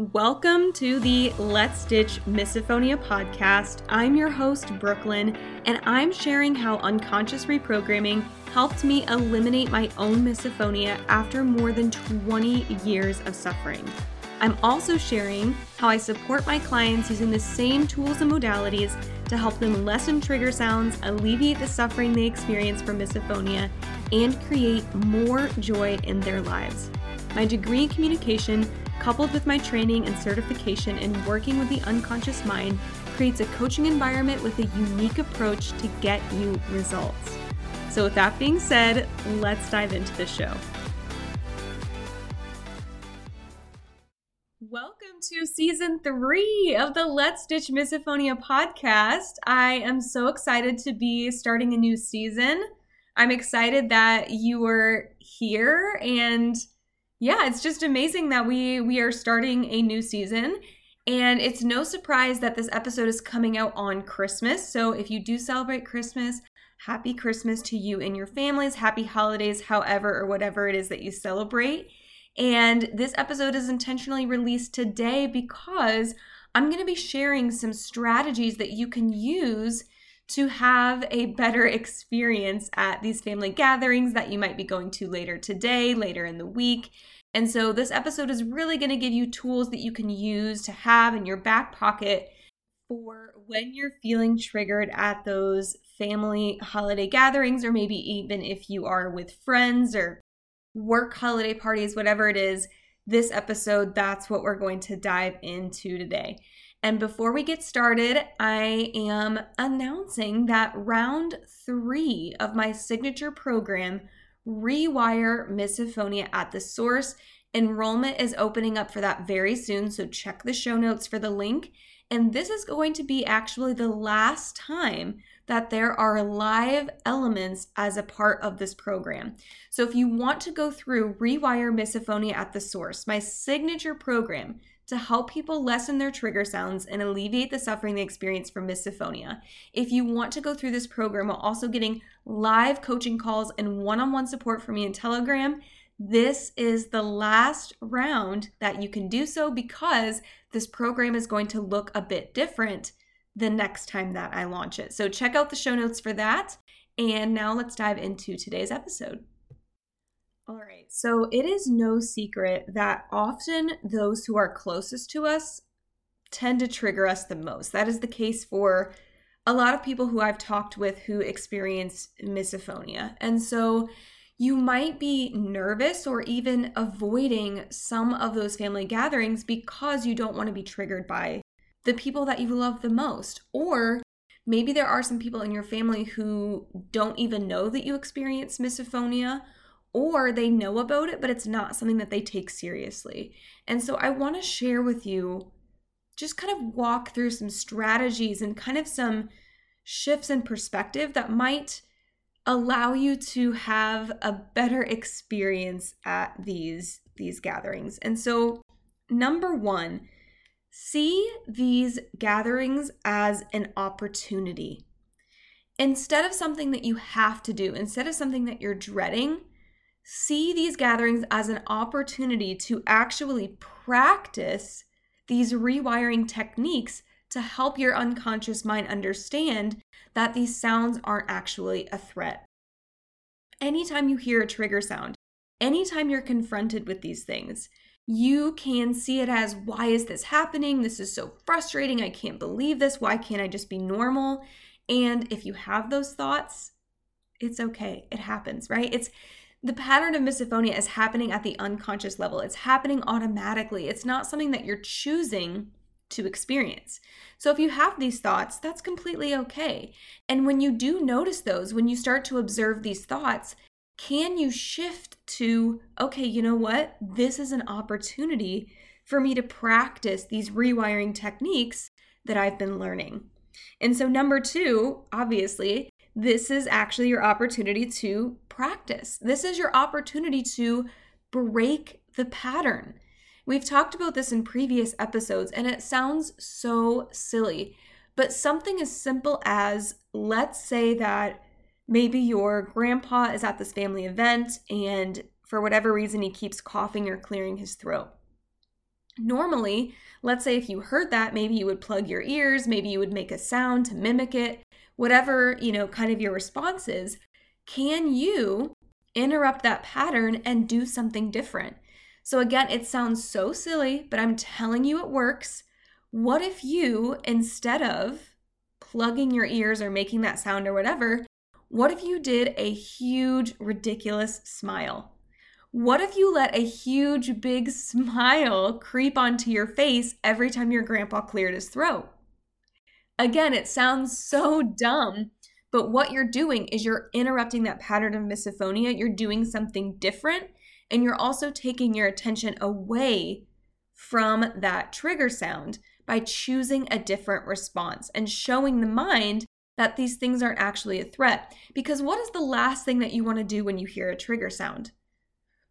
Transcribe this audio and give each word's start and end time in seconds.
Welcome 0.00 0.72
to 0.74 0.98
the 0.98 1.30
Let's 1.38 1.84
Ditch 1.84 2.24
Misophonia 2.24 2.96
podcast. 2.96 3.82
I'm 3.90 4.16
your 4.16 4.30
host, 4.30 4.72
Brooklyn, 4.78 5.36
and 5.66 5.78
I'm 5.84 6.10
sharing 6.10 6.54
how 6.54 6.78
unconscious 6.78 7.44
reprogramming 7.44 8.24
helped 8.54 8.82
me 8.82 9.06
eliminate 9.08 9.70
my 9.70 9.90
own 9.98 10.24
misophonia 10.24 10.98
after 11.08 11.44
more 11.44 11.72
than 11.72 11.90
20 11.90 12.62
years 12.82 13.20
of 13.26 13.34
suffering. 13.34 13.84
I'm 14.40 14.56
also 14.62 14.96
sharing 14.96 15.54
how 15.76 15.88
I 15.88 15.98
support 15.98 16.46
my 16.46 16.60
clients 16.60 17.10
using 17.10 17.30
the 17.30 17.38
same 17.38 17.86
tools 17.86 18.22
and 18.22 18.32
modalities 18.32 18.96
to 19.26 19.36
help 19.36 19.58
them 19.58 19.84
lessen 19.84 20.22
trigger 20.22 20.50
sounds, 20.50 20.98
alleviate 21.02 21.58
the 21.58 21.66
suffering 21.66 22.14
they 22.14 22.24
experience 22.24 22.80
from 22.80 22.98
misophonia, 22.98 23.68
and 24.12 24.40
create 24.44 24.94
more 24.94 25.48
joy 25.58 25.98
in 26.04 26.20
their 26.20 26.40
lives. 26.40 26.90
My 27.34 27.44
degree 27.44 27.82
in 27.82 27.90
communication 27.90 28.66
coupled 29.00 29.32
with 29.32 29.46
my 29.46 29.58
training 29.58 30.06
and 30.06 30.16
certification 30.18 30.98
in 30.98 31.24
working 31.24 31.58
with 31.58 31.68
the 31.68 31.80
unconscious 31.88 32.44
mind, 32.44 32.78
creates 33.16 33.40
a 33.40 33.46
coaching 33.46 33.86
environment 33.86 34.42
with 34.42 34.58
a 34.58 34.66
unique 34.78 35.18
approach 35.18 35.70
to 35.78 35.88
get 36.00 36.20
you 36.34 36.60
results. 36.70 37.36
So, 37.90 38.04
with 38.04 38.14
that 38.14 38.38
being 38.38 38.60
said, 38.60 39.08
let's 39.40 39.68
dive 39.70 39.92
into 39.92 40.16
the 40.16 40.26
show. 40.26 40.54
Welcome 44.60 45.18
to 45.32 45.46
season 45.46 45.98
three 46.04 46.76
of 46.78 46.94
the 46.94 47.04
Let's 47.04 47.46
Ditch 47.46 47.68
Misophonia 47.68 48.40
podcast. 48.40 49.32
I 49.44 49.72
am 49.74 50.00
so 50.00 50.28
excited 50.28 50.78
to 50.78 50.92
be 50.92 51.30
starting 51.30 51.74
a 51.74 51.76
new 51.76 51.96
season. 51.96 52.62
I'm 53.16 53.32
excited 53.32 53.88
that 53.88 54.30
you 54.30 54.64
are 54.66 55.08
here 55.18 55.98
and 56.00 56.54
yeah, 57.20 57.46
it's 57.46 57.62
just 57.62 57.82
amazing 57.82 58.30
that 58.30 58.46
we 58.46 58.80
we 58.80 58.98
are 58.98 59.12
starting 59.12 59.66
a 59.66 59.82
new 59.82 60.00
season. 60.00 60.56
And 61.06 61.40
it's 61.40 61.62
no 61.62 61.84
surprise 61.84 62.40
that 62.40 62.56
this 62.56 62.68
episode 62.72 63.08
is 63.08 63.20
coming 63.20 63.58
out 63.58 63.72
on 63.74 64.02
Christmas. 64.02 64.70
So 64.70 64.92
if 64.92 65.10
you 65.10 65.22
do 65.22 65.38
celebrate 65.38 65.84
Christmas, 65.84 66.40
happy 66.86 67.12
Christmas 67.12 67.60
to 67.62 67.76
you 67.76 68.00
and 68.00 68.16
your 68.16 68.26
families, 68.26 68.76
happy 68.76 69.04
holidays, 69.04 69.62
however 69.62 70.18
or 70.18 70.26
whatever 70.26 70.68
it 70.68 70.74
is 70.74 70.88
that 70.88 71.02
you 71.02 71.10
celebrate. 71.10 71.88
And 72.38 72.88
this 72.94 73.14
episode 73.16 73.54
is 73.54 73.68
intentionally 73.68 74.24
released 74.24 74.72
today 74.72 75.26
because 75.26 76.14
I'm 76.54 76.66
going 76.66 76.80
to 76.80 76.86
be 76.86 76.94
sharing 76.94 77.50
some 77.50 77.72
strategies 77.72 78.56
that 78.56 78.70
you 78.70 78.88
can 78.88 79.12
use 79.12 79.84
to 80.30 80.48
have 80.48 81.04
a 81.10 81.26
better 81.26 81.66
experience 81.66 82.70
at 82.74 83.02
these 83.02 83.20
family 83.20 83.50
gatherings 83.50 84.12
that 84.14 84.30
you 84.30 84.38
might 84.38 84.56
be 84.56 84.64
going 84.64 84.90
to 84.92 85.08
later 85.08 85.38
today, 85.38 85.94
later 85.94 86.24
in 86.24 86.38
the 86.38 86.46
week. 86.46 86.90
And 87.34 87.48
so, 87.50 87.72
this 87.72 87.90
episode 87.90 88.30
is 88.30 88.42
really 88.42 88.76
going 88.76 88.90
to 88.90 88.96
give 88.96 89.12
you 89.12 89.30
tools 89.30 89.70
that 89.70 89.80
you 89.80 89.92
can 89.92 90.08
use 90.08 90.62
to 90.62 90.72
have 90.72 91.14
in 91.14 91.26
your 91.26 91.36
back 91.36 91.76
pocket 91.76 92.28
for 92.88 93.34
when 93.46 93.72
you're 93.74 93.92
feeling 94.02 94.38
triggered 94.38 94.90
at 94.92 95.24
those 95.24 95.76
family 95.96 96.58
holiday 96.62 97.06
gatherings, 97.06 97.64
or 97.64 97.72
maybe 97.72 97.94
even 97.94 98.42
if 98.42 98.68
you 98.68 98.86
are 98.86 99.10
with 99.10 99.38
friends 99.44 99.94
or 99.94 100.20
work 100.74 101.14
holiday 101.14 101.54
parties, 101.54 101.94
whatever 101.94 102.28
it 102.28 102.36
is. 102.36 102.66
This 103.10 103.32
episode, 103.32 103.96
that's 103.96 104.30
what 104.30 104.44
we're 104.44 104.54
going 104.54 104.78
to 104.82 104.94
dive 104.94 105.34
into 105.42 105.98
today. 105.98 106.38
And 106.80 107.00
before 107.00 107.32
we 107.32 107.42
get 107.42 107.60
started, 107.60 108.24
I 108.38 108.92
am 108.94 109.40
announcing 109.58 110.46
that 110.46 110.70
round 110.76 111.36
three 111.66 112.36
of 112.38 112.54
my 112.54 112.70
signature 112.70 113.32
program 113.32 114.02
Rewire 114.46 115.50
Misophonia 115.50 116.28
at 116.32 116.52
the 116.52 116.60
Source. 116.60 117.16
Enrollment 117.52 118.20
is 118.20 118.32
opening 118.38 118.78
up 118.78 118.92
for 118.92 119.00
that 119.00 119.26
very 119.26 119.56
soon, 119.56 119.90
so 119.90 120.06
check 120.06 120.44
the 120.44 120.52
show 120.52 120.76
notes 120.76 121.08
for 121.08 121.18
the 121.18 121.30
link. 121.30 121.72
And 122.12 122.32
this 122.32 122.48
is 122.48 122.64
going 122.64 122.92
to 122.92 123.02
be 123.02 123.26
actually 123.26 123.72
the 123.74 123.88
last 123.88 124.54
time 124.54 125.18
that 125.50 125.68
there 125.68 125.98
are 125.98 126.22
live 126.22 126.88
elements 127.04 127.66
as 127.74 127.96
a 127.96 128.04
part 128.04 128.40
of 128.40 128.58
this 128.58 128.72
program. 128.72 129.34
So 129.68 129.82
if 129.82 129.96
you 129.96 130.06
want 130.06 130.40
to 130.42 130.52
go 130.52 130.70
through 130.70 131.14
Rewire 131.14 131.74
Misophonia 131.74 132.34
at 132.34 132.52
the 132.52 132.60
Source, 132.60 133.04
my 133.08 133.18
signature 133.18 133.96
program, 133.96 134.60
to 134.86 134.96
help 134.96 135.28
people 135.28 135.64
lessen 135.64 135.98
their 135.98 136.12
trigger 136.12 136.44
sounds 136.44 136.86
and 136.86 137.02
alleviate 137.02 137.50
the 137.50 137.58
suffering 137.58 137.96
they 137.96 138.02
experience 138.02 138.48
from 138.48 138.68
misophonia. 138.68 139.40
If 139.72 139.90
you 139.90 140.04
want 140.04 140.32
to 140.34 140.40
go 140.40 140.54
through 140.54 140.70
this 140.70 140.86
program 140.86 141.26
while 141.26 141.38
also 141.38 141.66
getting 141.66 142.00
live 142.24 142.80
coaching 142.80 143.18
calls 143.18 143.50
and 143.58 143.78
one 143.78 143.98
on 143.98 144.12
one 144.12 144.28
support 144.28 144.62
from 144.62 144.76
me 144.76 144.84
in 144.84 144.92
Telegram, 144.92 145.60
this 145.98 146.52
is 146.56 146.90
the 146.90 147.02
last 147.02 147.74
round 147.80 148.50
that 148.60 148.80
you 148.80 148.88
can 148.88 149.08
do 149.08 149.26
so 149.26 149.50
because 149.50 150.22
this 150.52 150.68
program 150.68 151.16
is 151.16 151.26
going 151.26 151.48
to 151.48 151.60
look 151.60 151.90
a 151.92 152.00
bit 152.00 152.34
different 152.34 152.92
the 153.36 153.50
next 153.50 153.88
time 153.88 154.12
that 154.14 154.34
I 154.34 154.44
launch 154.44 154.78
it. 154.78 154.92
So 154.92 155.08
check 155.08 155.34
out 155.34 155.50
the 155.50 155.56
show 155.56 155.74
notes 155.74 156.00
for 156.00 156.12
that. 156.14 156.58
And 156.98 157.32
now 157.32 157.54
let's 157.54 157.74
dive 157.74 157.98
into 157.98 158.36
today's 158.36 158.70
episode. 158.70 159.24
All 160.48 160.56
right. 160.56 160.86
So 160.88 161.28
it 161.30 161.44
is 161.44 161.68
no 161.68 162.00
secret 162.00 162.66
that 162.74 163.04
often 163.12 163.72
those 163.84 164.24
who 164.24 164.36
are 164.36 164.52
closest 164.52 165.10
to 165.10 165.26
us 165.26 165.62
tend 166.30 166.60
to 166.60 166.68
trigger 166.68 167.06
us 167.06 167.24
the 167.24 167.36
most. 167.36 167.72
That 167.72 167.88
is 167.88 168.00
the 168.00 168.06
case 168.06 168.44
for 168.44 168.92
a 169.46 169.52
lot 169.52 169.74
of 169.74 169.82
people 169.82 170.08
who 170.08 170.20
I've 170.20 170.38
talked 170.38 170.76
with 170.76 170.98
who 170.98 171.20
experience 171.20 172.08
misophonia. 172.22 173.16
And 173.20 173.40
so 173.40 173.88
you 174.38 174.56
might 174.56 174.98
be 174.98 175.32
nervous 175.34 176.06
or 176.06 176.22
even 176.22 176.72
avoiding 176.74 177.64
some 177.70 178.14
of 178.14 178.34
those 178.34 178.56
family 178.56 178.84
gatherings 178.84 179.44
because 179.44 180.06
you 180.06 180.14
don't 180.14 180.34
want 180.34 180.48
to 180.48 180.52
be 180.52 180.62
triggered 180.62 181.06
by 181.06 181.42
the 181.84 181.94
people 181.94 182.24
that 182.26 182.40
you 182.40 182.48
love 182.48 182.82
the 182.82 182.90
most. 182.90 183.42
Or 183.52 184.02
maybe 184.46 184.72
there 184.72 184.86
are 184.86 185.02
some 185.02 185.18
people 185.18 185.42
in 185.42 185.50
your 185.50 185.62
family 185.62 186.04
who 186.04 186.66
don't 186.90 187.18
even 187.18 187.48
know 187.48 187.68
that 187.68 187.84
you 187.84 187.94
experience 187.94 188.58
misophonia 188.58 189.42
or 189.92 190.30
they 190.30 190.50
know 190.50 190.78
about 190.78 191.08
it, 191.08 191.20
but 191.20 191.30
it's 191.30 191.46
not 191.46 191.74
something 191.74 191.98
that 191.98 192.10
they 192.10 192.20
take 192.20 192.48
seriously. 192.48 193.34
And 193.66 193.82
so 193.82 193.96
I 193.96 194.10
want 194.10 194.36
to 194.36 194.42
share 194.42 194.82
with 194.82 195.04
you, 195.04 195.50
just 196.16 196.36
kind 196.36 196.52
of 196.52 196.74
walk 196.74 197.12
through 197.14 197.30
some 197.30 197.50
strategies 197.50 198.40
and 198.42 198.56
kind 198.56 198.78
of 198.78 198.86
some 198.86 199.30
shifts 199.82 200.30
in 200.30 200.42
perspective 200.42 201.14
that 201.14 201.30
might 201.30 201.82
allow 202.46 202.92
you 202.94 203.16
to 203.16 203.52
have 203.52 204.12
a 204.22 204.32
better 204.32 204.82
experience 204.82 205.94
at 206.04 206.34
these 206.38 207.00
these 207.16 207.40
gatherings. 207.40 207.98
And 207.98 208.18
so 208.18 208.62
number 209.10 209.54
1, 209.54 210.08
see 210.70 211.30
these 211.46 211.98
gatherings 212.18 212.90
as 213.04 213.44
an 213.52 213.72
opportunity. 213.76 214.84
Instead 215.78 216.24
of 216.24 216.32
something 216.32 216.70
that 216.70 216.84
you 216.84 216.96
have 216.96 217.42
to 217.42 217.52
do, 217.52 217.74
instead 217.74 218.06
of 218.06 218.14
something 218.14 218.44
that 218.44 218.60
you're 218.60 218.74
dreading, 218.74 219.40
see 220.04 220.52
these 220.52 220.76
gatherings 220.76 221.24
as 221.30 221.48
an 221.48 221.60
opportunity 221.66 222.54
to 222.54 222.82
actually 222.86 223.56
practice 223.58 224.84
these 225.26 225.52
rewiring 225.52 226.26
techniques 226.26 227.02
to 227.30 227.40
help 227.40 227.78
your 227.78 227.96
unconscious 227.96 228.64
mind 228.64 228.88
understand 228.88 229.80
that 230.14 230.34
these 230.34 230.60
sounds 230.60 230.98
aren't 231.04 231.30
actually 231.30 231.88
a 231.92 231.98
threat. 231.98 232.44
Anytime 233.60 234.08
you 234.08 234.16
hear 234.16 234.42
a 234.42 234.46
trigger 234.46 234.80
sound, 234.80 235.14
anytime 235.60 236.10
you're 236.10 236.20
confronted 236.20 236.86
with 236.86 237.00
these 237.02 237.24
things, 237.24 237.68
you 238.10 238.52
can 238.54 238.92
see 238.92 239.20
it 239.20 239.28
as 239.28 239.54
why 239.54 239.86
is 239.86 240.06
this 240.06 240.24
happening? 240.24 240.82
This 240.82 240.98
is 240.98 241.14
so 241.14 241.34
frustrating. 241.46 242.02
I 242.02 242.10
can't 242.10 242.40
believe 242.40 242.80
this. 242.80 243.00
Why 243.00 243.16
can't 243.16 243.40
I 243.40 243.46
just 243.46 243.70
be 243.70 243.78
normal? 243.78 244.42
And 244.88 245.32
if 245.32 245.46
you 245.46 245.52
have 245.52 245.90
those 245.90 246.14
thoughts, 246.14 246.72
it's 247.38 247.60
okay. 247.60 248.08
It 248.10 248.18
happens, 248.18 248.68
right? 248.68 248.92
It's 248.92 249.10
the 249.62 249.72
pattern 249.72 250.16
of 250.16 250.22
misophonia 250.22 250.76
is 250.76 250.88
happening 250.88 251.30
at 251.30 251.44
the 251.44 251.56
unconscious 251.60 252.18
level. 252.18 252.40
It's 252.40 252.56
happening 252.56 253.00
automatically. 253.06 253.86
It's 253.86 254.04
not 254.04 254.26
something 254.26 254.50
that 254.50 254.64
you're 254.64 254.76
choosing 254.76 255.68
to 256.08 256.26
experience. 256.26 256.98
So 257.38 257.52
if 257.52 257.60
you 257.60 257.70
have 257.70 258.00
these 258.00 258.18
thoughts, 258.18 258.58
that's 258.58 258.80
completely 258.80 259.36
okay. 259.36 259.92
And 260.28 260.46
when 260.46 260.60
you 260.60 260.72
do 260.72 261.00
notice 261.00 261.42
those, 261.42 261.72
when 261.72 261.86
you 261.86 261.94
start 261.94 262.24
to 262.24 262.38
observe 262.38 262.82
these 262.82 263.04
thoughts, 263.04 263.54
can 264.06 264.38
you 264.38 264.50
shift 264.50 265.16
to, 265.26 265.80
okay, 266.00 266.24
you 266.24 266.40
know 266.40 266.54
what? 266.54 266.96
This 267.02 267.38
is 267.38 267.52
an 267.52 267.68
opportunity 267.68 268.72
for 269.04 269.20
me 269.20 269.34
to 269.34 269.42
practice 269.42 270.24
these 270.24 270.50
rewiring 270.50 271.14
techniques 271.14 271.90
that 272.24 272.36
I've 272.36 272.58
been 272.58 272.78
learning. 272.78 273.24
And 273.80 273.94
so, 273.94 274.08
number 274.08 274.40
two, 274.40 275.02
obviously, 275.12 275.90
this 276.16 276.50
is 276.50 276.66
actually 276.68 277.08
your 277.08 277.22
opportunity 277.22 277.84
to 277.86 278.36
practice. 278.48 279.18
This 279.20 279.44
is 279.44 279.58
your 279.58 279.74
opportunity 279.76 280.42
to 280.54 280.86
break 281.30 282.00
the 282.16 282.24
pattern. 282.24 282.94
We've 283.44 283.64
talked 283.64 283.94
about 283.94 284.14
this 284.14 284.32
in 284.32 284.44
previous 284.44 284.94
episodes, 284.98 285.52
and 285.52 285.66
it 285.66 285.82
sounds 285.82 286.32
so 286.38 287.08
silly, 287.12 287.76
but 288.16 288.32
something 288.32 288.80
as 288.80 288.94
simple 288.94 289.42
as 289.44 289.96
let's 290.14 290.64
say 290.64 290.94
that 290.94 291.42
maybe 291.90 292.20
your 292.20 292.62
grandpa 292.62 293.24
is 293.32 293.44
at 293.44 293.58
this 293.58 293.72
family 293.72 294.06
event, 294.06 294.52
and 294.70 295.24
for 295.46 295.60
whatever 295.60 295.92
reason, 295.92 296.22
he 296.22 296.30
keeps 296.30 296.60
coughing 296.60 297.10
or 297.10 297.18
clearing 297.18 297.58
his 297.58 297.74
throat. 297.74 298.08
Normally, 299.18 299.94
let's 300.22 300.44
say 300.44 300.56
if 300.56 300.70
you 300.70 300.80
heard 300.80 301.10
that, 301.10 301.34
maybe 301.34 301.56
you 301.56 301.66
would 301.66 301.80
plug 301.80 302.08
your 302.08 302.22
ears, 302.22 302.68
maybe 302.68 302.88
you 302.88 303.00
would 303.00 303.12
make 303.12 303.32
a 303.32 303.38
sound 303.38 303.86
to 303.86 303.94
mimic 303.94 304.34
it, 304.34 304.62
whatever, 304.94 305.58
you 305.60 305.72
know, 305.72 305.88
kind 305.88 306.12
of 306.12 306.20
your 306.20 306.32
response 306.32 306.86
is. 306.86 307.18
Can 307.66 308.14
you 308.14 308.72
interrupt 309.14 309.64
that 309.64 309.82
pattern 309.82 310.40
and 310.44 310.68
do 310.68 310.86
something 310.86 311.32
different? 311.32 311.76
So, 312.22 312.38
again, 312.38 312.70
it 312.70 312.86
sounds 312.86 313.28
so 313.28 313.52
silly, 313.52 314.06
but 314.08 314.20
I'm 314.20 314.36
telling 314.36 314.84
you 314.84 315.00
it 315.00 315.10
works. 315.10 315.64
What 316.12 316.40
if 316.40 316.62
you, 316.62 317.16
instead 317.24 317.82
of 317.82 318.20
plugging 318.80 319.32
your 319.32 319.46
ears 319.46 319.82
or 319.82 319.90
making 319.90 320.20
that 320.20 320.38
sound 320.38 320.68
or 320.68 320.72
whatever, 320.72 321.26
what 321.70 321.92
if 321.92 322.02
you 322.02 322.18
did 322.18 322.52
a 322.56 322.72
huge, 322.72 323.54
ridiculous 323.60 324.40
smile? 324.42 325.12
What 325.70 326.00
if 326.00 326.16
you 326.16 326.34
let 326.34 326.52
a 326.52 326.64
huge, 326.64 327.40
big 327.40 327.70
smile 327.70 328.74
creep 328.80 329.16
onto 329.16 329.52
your 329.52 329.68
face 329.68 330.16
every 330.24 330.50
time 330.50 330.72
your 330.72 330.82
grandpa 330.82 331.20
cleared 331.20 331.54
his 331.54 331.68
throat? 331.68 332.10
Again, 333.20 333.54
it 333.54 333.68
sounds 333.68 334.18
so 334.18 334.62
dumb, 334.62 335.30
but 335.70 335.92
what 335.92 336.10
you're 336.10 336.28
doing 336.28 336.66
is 336.68 336.84
you're 336.84 337.08
interrupting 337.14 337.62
that 337.62 337.78
pattern 337.78 338.16
of 338.16 338.24
misophonia. 338.24 338.96
You're 338.98 339.08
doing 339.08 339.44
something 339.44 339.94
different, 339.98 340.48
and 340.90 341.04
you're 341.04 341.14
also 341.14 341.52
taking 341.52 341.94
your 341.94 342.08
attention 342.08 342.56
away 342.60 343.44
from 343.94 344.52
that 344.56 344.92
trigger 344.92 345.28
sound 345.28 345.78
by 346.04 346.18
choosing 346.18 346.88
a 346.90 346.98
different 346.98 347.46
response 347.46 348.10
and 348.12 348.28
showing 348.28 348.80
the 348.80 348.88
mind 348.88 349.46
that 349.80 349.96
these 349.96 350.16
things 350.16 350.42
aren't 350.42 350.58
actually 350.58 351.00
a 351.00 351.04
threat. 351.04 351.54
Because 351.72 352.02
what 352.02 352.20
is 352.20 352.28
the 352.32 352.40
last 352.40 352.84
thing 352.84 352.98
that 352.98 353.14
you 353.14 353.24
want 353.24 353.38
to 353.38 353.44
do 353.44 353.64
when 353.64 353.78
you 353.78 353.86
hear 353.86 354.10
a 354.10 354.16
trigger 354.16 354.50
sound? 354.50 354.90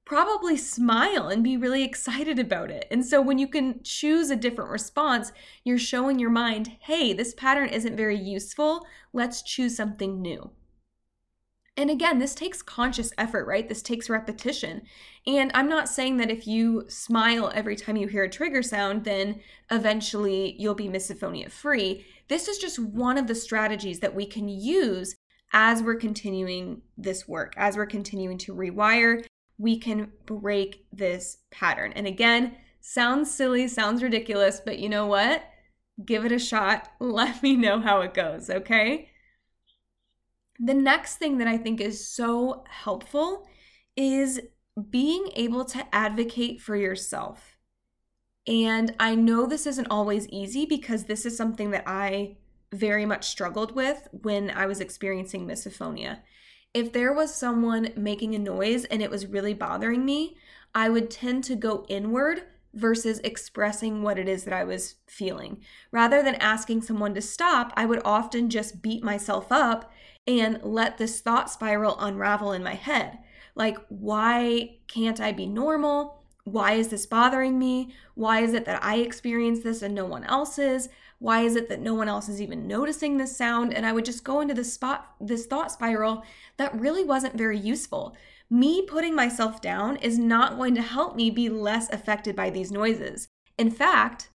Probably 0.03 0.57
smile 0.57 1.27
and 1.27 1.43
be 1.43 1.57
really 1.57 1.83
excited 1.83 2.39
about 2.39 2.71
it. 2.71 2.87
And 2.89 3.05
so 3.05 3.21
when 3.21 3.37
you 3.37 3.47
can 3.47 3.83
choose 3.83 4.31
a 4.31 4.35
different 4.35 4.71
response, 4.71 5.31
you're 5.63 5.77
showing 5.77 6.17
your 6.17 6.31
mind, 6.31 6.77
hey, 6.79 7.13
this 7.13 7.35
pattern 7.35 7.69
isn't 7.69 7.95
very 7.95 8.17
useful. 8.17 8.83
Let's 9.13 9.43
choose 9.43 9.77
something 9.77 10.19
new. 10.19 10.49
And 11.79 11.89
again, 11.89 12.19
this 12.19 12.35
takes 12.35 12.61
conscious 12.61 13.13
effort, 13.17 13.47
right? 13.47 13.69
This 13.69 13.81
takes 13.81 14.09
repetition. 14.09 14.81
And 15.25 15.49
I'm 15.53 15.69
not 15.69 15.87
saying 15.87 16.17
that 16.17 16.29
if 16.29 16.45
you 16.45 16.83
smile 16.89 17.53
every 17.55 17.77
time 17.77 17.95
you 17.95 18.09
hear 18.09 18.25
a 18.25 18.29
trigger 18.29 18.61
sound, 18.61 19.05
then 19.05 19.39
eventually 19.71 20.57
you'll 20.59 20.75
be 20.75 20.89
misophonia 20.89 21.49
free. 21.49 22.05
This 22.27 22.49
is 22.49 22.57
just 22.57 22.79
one 22.79 23.17
of 23.17 23.27
the 23.27 23.33
strategies 23.33 24.01
that 24.01 24.13
we 24.13 24.25
can 24.25 24.49
use 24.49 25.15
as 25.53 25.81
we're 25.81 25.95
continuing 25.95 26.81
this 26.97 27.29
work, 27.29 27.53
as 27.55 27.77
we're 27.77 27.85
continuing 27.85 28.37
to 28.39 28.53
rewire. 28.53 29.23
We 29.57 29.79
can 29.79 30.11
break 30.25 30.85
this 30.91 31.37
pattern. 31.49 31.93
And 31.93 32.05
again, 32.05 32.57
sounds 32.81 33.33
silly, 33.33 33.69
sounds 33.69 34.03
ridiculous, 34.03 34.59
but 34.59 34.79
you 34.79 34.89
know 34.89 35.05
what? 35.05 35.45
Give 36.03 36.25
it 36.25 36.33
a 36.33 36.39
shot. 36.39 36.91
Let 36.99 37.41
me 37.41 37.55
know 37.55 37.79
how 37.79 38.01
it 38.01 38.13
goes, 38.13 38.49
okay? 38.49 39.07
The 40.59 40.73
next 40.73 41.17
thing 41.17 41.37
that 41.37 41.47
I 41.47 41.57
think 41.57 41.79
is 41.79 42.05
so 42.05 42.63
helpful 42.67 43.47
is 43.95 44.41
being 44.89 45.29
able 45.35 45.65
to 45.65 45.85
advocate 45.93 46.61
for 46.61 46.75
yourself. 46.75 47.57
And 48.47 48.95
I 48.99 49.15
know 49.15 49.45
this 49.45 49.67
isn't 49.67 49.87
always 49.89 50.27
easy 50.29 50.65
because 50.65 51.05
this 51.05 51.25
is 51.25 51.37
something 51.37 51.71
that 51.71 51.83
I 51.87 52.37
very 52.73 53.05
much 53.05 53.27
struggled 53.27 53.73
with 53.75 54.07
when 54.11 54.49
I 54.49 54.65
was 54.65 54.79
experiencing 54.79 55.45
misophonia. 55.45 56.19
If 56.73 56.93
there 56.93 57.13
was 57.13 57.33
someone 57.33 57.93
making 57.95 58.35
a 58.35 58.39
noise 58.39 58.85
and 58.85 59.01
it 59.01 59.09
was 59.09 59.27
really 59.27 59.53
bothering 59.53 60.05
me, 60.05 60.37
I 60.75 60.89
would 60.89 61.09
tend 61.09 61.43
to 61.45 61.55
go 61.55 61.85
inward 61.89 62.43
versus 62.73 63.19
expressing 63.23 64.03
what 64.03 64.19
it 64.19 64.27
is 64.27 64.43
that 64.43 64.53
I 64.53 64.63
was 64.63 64.95
feeling. 65.07 65.61
Rather 65.91 66.21
than 66.21 66.35
asking 66.35 66.81
someone 66.81 67.13
to 67.15 67.21
stop, 67.21 67.73
I 67.75 67.85
would 67.85 68.01
often 68.05 68.49
just 68.49 68.81
beat 68.81 69.03
myself 69.03 69.51
up 69.51 69.91
and 70.27 70.59
let 70.63 70.97
this 70.97 71.21
thought 71.21 71.49
spiral 71.49 71.97
unravel 71.99 72.51
in 72.51 72.63
my 72.63 72.75
head. 72.75 73.19
Like, 73.55 73.77
why 73.89 74.77
can't 74.87 75.19
I 75.19 75.31
be 75.31 75.45
normal? 75.45 76.23
Why 76.43 76.73
is 76.73 76.87
this 76.87 77.05
bothering 77.05 77.59
me? 77.59 77.93
Why 78.15 78.41
is 78.41 78.53
it 78.53 78.65
that 78.65 78.83
I 78.83 78.97
experience 78.97 79.61
this 79.61 79.81
and 79.81 79.93
no 79.93 80.05
one 80.05 80.23
else 80.23 80.57
is? 80.57 80.89
Why 81.19 81.41
is 81.41 81.55
it 81.55 81.67
that 81.69 81.81
no 81.81 81.93
one 81.93 82.07
else 82.07 82.29
is 82.29 82.41
even 82.41 82.67
noticing 82.67 83.17
this 83.17 83.35
sound? 83.35 83.73
And 83.73 83.85
I 83.85 83.91
would 83.91 84.05
just 84.05 84.23
go 84.23 84.39
into 84.39 84.53
this 84.53 84.73
spot 84.73 85.15
this 85.19 85.45
thought 85.45 85.71
spiral 85.71 86.23
that 86.57 86.79
really 86.79 87.03
wasn't 87.03 87.35
very 87.35 87.57
useful. 87.57 88.15
Me 88.49 88.81
putting 88.81 89.15
myself 89.15 89.61
down 89.61 89.95
is 89.97 90.17
not 90.17 90.57
going 90.57 90.73
to 90.75 90.81
help 90.81 91.15
me 91.15 91.29
be 91.29 91.49
less 91.49 91.89
affected 91.91 92.35
by 92.35 92.49
these 92.49 92.71
noises. 92.71 93.27
In 93.57 93.69
fact, 93.69 94.31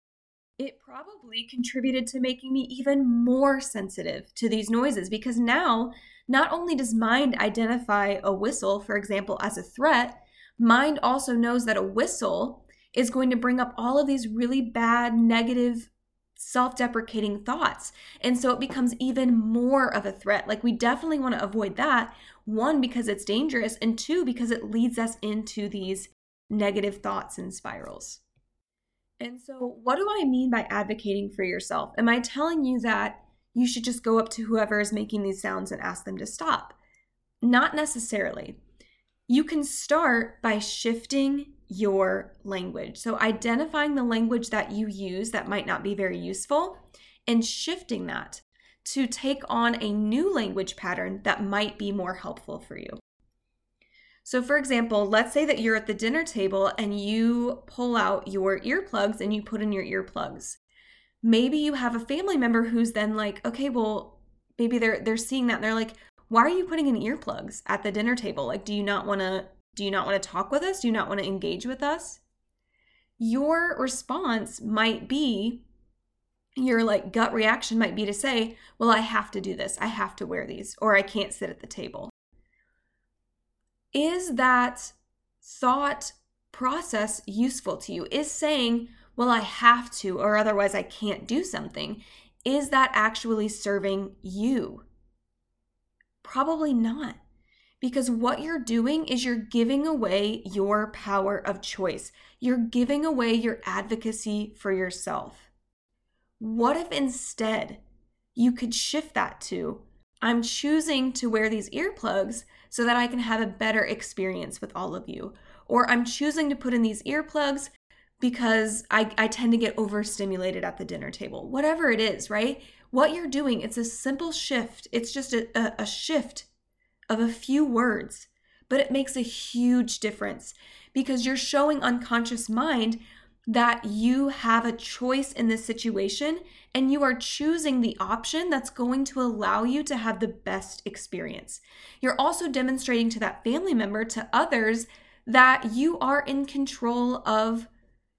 it 0.58 0.78
probably 0.78 1.46
contributed 1.48 2.06
to 2.08 2.20
making 2.20 2.52
me 2.52 2.66
even 2.70 3.24
more 3.24 3.60
sensitive 3.60 4.32
to 4.34 4.48
these 4.48 4.68
noises 4.68 5.08
because 5.08 5.38
now 5.38 5.92
not 6.28 6.52
only 6.52 6.74
does 6.74 6.94
mind 6.94 7.36
identify 7.38 8.18
a 8.22 8.32
whistle, 8.32 8.80
for 8.80 8.96
example, 8.96 9.38
as 9.40 9.56
a 9.56 9.62
threat, 9.62 10.20
mind 10.58 10.98
also 11.02 11.32
knows 11.32 11.64
that 11.64 11.78
a 11.78 11.82
whistle 11.82 12.66
is 12.94 13.10
going 13.10 13.30
to 13.30 13.36
bring 13.36 13.58
up 13.58 13.72
all 13.78 13.98
of 13.98 14.06
these 14.06 14.28
really 14.28 14.60
bad, 14.60 15.14
negative, 15.14 15.88
self 16.42 16.76
deprecating 16.76 17.44
thoughts. 17.44 17.92
And 18.20 18.38
so 18.38 18.50
it 18.50 18.60
becomes 18.60 18.94
even 18.98 19.38
more 19.38 19.94
of 19.94 20.04
a 20.04 20.12
threat. 20.12 20.48
Like, 20.48 20.62
we 20.64 20.72
definitely 20.72 21.18
want 21.18 21.34
to 21.34 21.42
avoid 21.42 21.76
that. 21.76 22.14
One, 22.44 22.80
because 22.80 23.08
it's 23.08 23.24
dangerous, 23.24 23.76
and 23.76 23.98
two, 23.98 24.24
because 24.24 24.50
it 24.50 24.70
leads 24.70 24.98
us 24.98 25.16
into 25.22 25.68
these 25.68 26.08
negative 26.50 26.98
thoughts 26.98 27.38
and 27.38 27.54
spirals. 27.54 28.20
And 29.20 29.40
so, 29.40 29.78
what 29.82 29.96
do 29.96 30.08
I 30.10 30.24
mean 30.24 30.50
by 30.50 30.66
advocating 30.68 31.30
for 31.30 31.44
yourself? 31.44 31.94
Am 31.96 32.08
I 32.08 32.18
telling 32.18 32.64
you 32.64 32.80
that 32.80 33.20
you 33.54 33.66
should 33.66 33.84
just 33.84 34.02
go 34.02 34.18
up 34.18 34.28
to 34.30 34.44
whoever 34.44 34.80
is 34.80 34.92
making 34.92 35.22
these 35.22 35.40
sounds 35.40 35.70
and 35.70 35.80
ask 35.80 36.04
them 36.04 36.18
to 36.18 36.26
stop? 36.26 36.74
Not 37.40 37.74
necessarily. 37.74 38.56
You 39.28 39.44
can 39.44 39.62
start 39.62 40.42
by 40.42 40.58
shifting 40.58 41.52
your 41.72 42.32
language. 42.44 42.98
So, 42.98 43.18
identifying 43.18 43.94
the 43.94 44.04
language 44.04 44.50
that 44.50 44.72
you 44.72 44.86
use 44.88 45.30
that 45.30 45.48
might 45.48 45.66
not 45.66 45.82
be 45.82 45.94
very 45.94 46.18
useful 46.18 46.78
and 47.26 47.44
shifting 47.44 48.06
that 48.06 48.40
to 48.84 49.06
take 49.06 49.42
on 49.48 49.80
a 49.82 49.92
new 49.92 50.34
language 50.34 50.76
pattern 50.76 51.20
that 51.22 51.44
might 51.44 51.78
be 51.78 51.92
more 51.92 52.14
helpful 52.14 52.58
for 52.58 52.76
you. 52.76 52.98
So, 54.24 54.42
for 54.42 54.56
example, 54.56 55.08
let's 55.08 55.32
say 55.32 55.44
that 55.44 55.58
you're 55.58 55.76
at 55.76 55.86
the 55.86 55.94
dinner 55.94 56.24
table 56.24 56.72
and 56.78 56.98
you 56.98 57.62
pull 57.66 57.96
out 57.96 58.28
your 58.28 58.60
earplugs 58.60 59.20
and 59.20 59.34
you 59.34 59.42
put 59.42 59.62
in 59.62 59.72
your 59.72 59.84
earplugs. 59.84 60.56
Maybe 61.22 61.58
you 61.58 61.74
have 61.74 61.94
a 61.94 62.00
family 62.00 62.36
member 62.36 62.64
who's 62.64 62.92
then 62.92 63.16
like, 63.16 63.44
okay, 63.46 63.68
well, 63.68 64.20
maybe 64.58 64.78
they're 64.78 65.00
they're 65.00 65.16
seeing 65.16 65.46
that 65.48 65.56
and 65.56 65.64
they're 65.64 65.74
like, 65.74 65.94
why 66.28 66.42
are 66.42 66.48
you 66.48 66.64
putting 66.64 66.86
in 66.86 66.96
earplugs 66.96 67.62
at 67.66 67.82
the 67.82 67.92
dinner 67.92 68.14
table? 68.14 68.46
Like, 68.46 68.64
do 68.64 68.74
you 68.74 68.82
not 68.82 69.06
want 69.06 69.20
to 69.20 69.46
do 69.74 69.84
you 69.84 69.90
not 69.90 70.06
want 70.06 70.22
to 70.22 70.28
talk 70.28 70.50
with 70.50 70.62
us? 70.62 70.80
Do 70.80 70.88
you 70.88 70.92
not 70.92 71.08
want 71.08 71.20
to 71.20 71.26
engage 71.26 71.66
with 71.66 71.82
us? 71.82 72.20
Your 73.18 73.76
response 73.78 74.60
might 74.60 75.08
be 75.08 75.62
your 76.54 76.84
like 76.84 77.12
gut 77.12 77.32
reaction 77.32 77.78
might 77.78 77.96
be 77.96 78.04
to 78.04 78.12
say, 78.12 78.58
well, 78.78 78.90
I 78.90 78.98
have 78.98 79.30
to 79.30 79.40
do 79.40 79.56
this. 79.56 79.78
I 79.80 79.86
have 79.86 80.14
to 80.16 80.26
wear 80.26 80.46
these 80.46 80.76
or 80.82 80.94
I 80.94 81.02
can't 81.02 81.32
sit 81.32 81.48
at 81.48 81.60
the 81.60 81.66
table 81.66 82.12
is 83.92 84.34
that 84.36 84.92
thought 85.42 86.12
process 86.50 87.22
useful 87.26 87.76
to 87.78 87.92
you? 87.92 88.06
Is 88.10 88.30
saying, 88.30 88.88
well, 89.16 89.28
I 89.28 89.40
have 89.40 89.90
to, 89.96 90.18
or 90.18 90.36
otherwise 90.36 90.74
I 90.74 90.82
can't 90.82 91.26
do 91.26 91.44
something, 91.44 92.02
is 92.44 92.70
that 92.70 92.90
actually 92.94 93.48
serving 93.48 94.16
you? 94.22 94.84
Probably 96.22 96.72
not. 96.72 97.16
Because 97.82 98.08
what 98.08 98.40
you're 98.40 98.60
doing 98.60 99.06
is 99.06 99.24
you're 99.24 99.34
giving 99.34 99.88
away 99.88 100.42
your 100.44 100.92
power 100.92 101.36
of 101.36 101.60
choice. 101.60 102.12
You're 102.38 102.56
giving 102.56 103.04
away 103.04 103.34
your 103.34 103.60
advocacy 103.66 104.54
for 104.56 104.70
yourself. 104.70 105.50
What 106.38 106.76
if 106.76 106.92
instead 106.92 107.78
you 108.36 108.52
could 108.52 108.72
shift 108.72 109.14
that 109.14 109.40
to, 109.42 109.82
I'm 110.22 110.42
choosing 110.42 111.12
to 111.14 111.28
wear 111.28 111.50
these 111.50 111.70
earplugs 111.70 112.44
so 112.70 112.84
that 112.84 112.96
I 112.96 113.08
can 113.08 113.18
have 113.18 113.40
a 113.40 113.46
better 113.46 113.84
experience 113.84 114.60
with 114.60 114.70
all 114.76 114.94
of 114.94 115.08
you. 115.08 115.34
Or 115.66 115.90
I'm 115.90 116.04
choosing 116.04 116.48
to 116.50 116.56
put 116.56 116.74
in 116.74 116.82
these 116.82 117.02
earplugs 117.02 117.70
because 118.20 118.84
I, 118.92 119.10
I 119.18 119.26
tend 119.26 119.50
to 119.52 119.58
get 119.58 119.76
overstimulated 119.76 120.62
at 120.62 120.78
the 120.78 120.84
dinner 120.84 121.10
table. 121.10 121.50
Whatever 121.50 121.90
it 121.90 122.00
is, 122.00 122.30
right? 122.30 122.62
What 122.90 123.12
you're 123.12 123.26
doing, 123.26 123.60
it's 123.60 123.76
a 123.76 123.84
simple 123.84 124.30
shift. 124.30 124.86
It's 124.92 125.12
just 125.12 125.32
a, 125.32 125.48
a, 125.58 125.74
a 125.80 125.86
shift 125.86 126.44
of 127.08 127.20
a 127.20 127.28
few 127.28 127.64
words, 127.64 128.28
but 128.68 128.80
it 128.80 128.90
makes 128.90 129.16
a 129.16 129.22
huge 129.22 130.00
difference 130.00 130.54
because 130.92 131.26
you're 131.26 131.36
showing 131.36 131.82
unconscious 131.82 132.48
mind 132.48 132.98
that 133.46 133.84
you 133.84 134.28
have 134.28 134.64
a 134.64 134.72
choice 134.72 135.32
in 135.32 135.48
this 135.48 135.64
situation 135.64 136.38
and 136.74 136.92
you 136.92 137.02
are 137.02 137.14
choosing 137.14 137.80
the 137.80 137.96
option 137.98 138.50
that's 138.50 138.70
going 138.70 139.04
to 139.04 139.20
allow 139.20 139.64
you 139.64 139.82
to 139.82 139.96
have 139.96 140.20
the 140.20 140.28
best 140.28 140.80
experience. 140.84 141.60
You're 142.00 142.20
also 142.20 142.48
demonstrating 142.48 143.10
to 143.10 143.20
that 143.20 143.42
family 143.42 143.74
member, 143.74 144.04
to 144.04 144.28
others, 144.32 144.86
that 145.26 145.72
you 145.72 145.98
are 145.98 146.20
in 146.20 146.46
control 146.46 147.16
of 147.26 147.68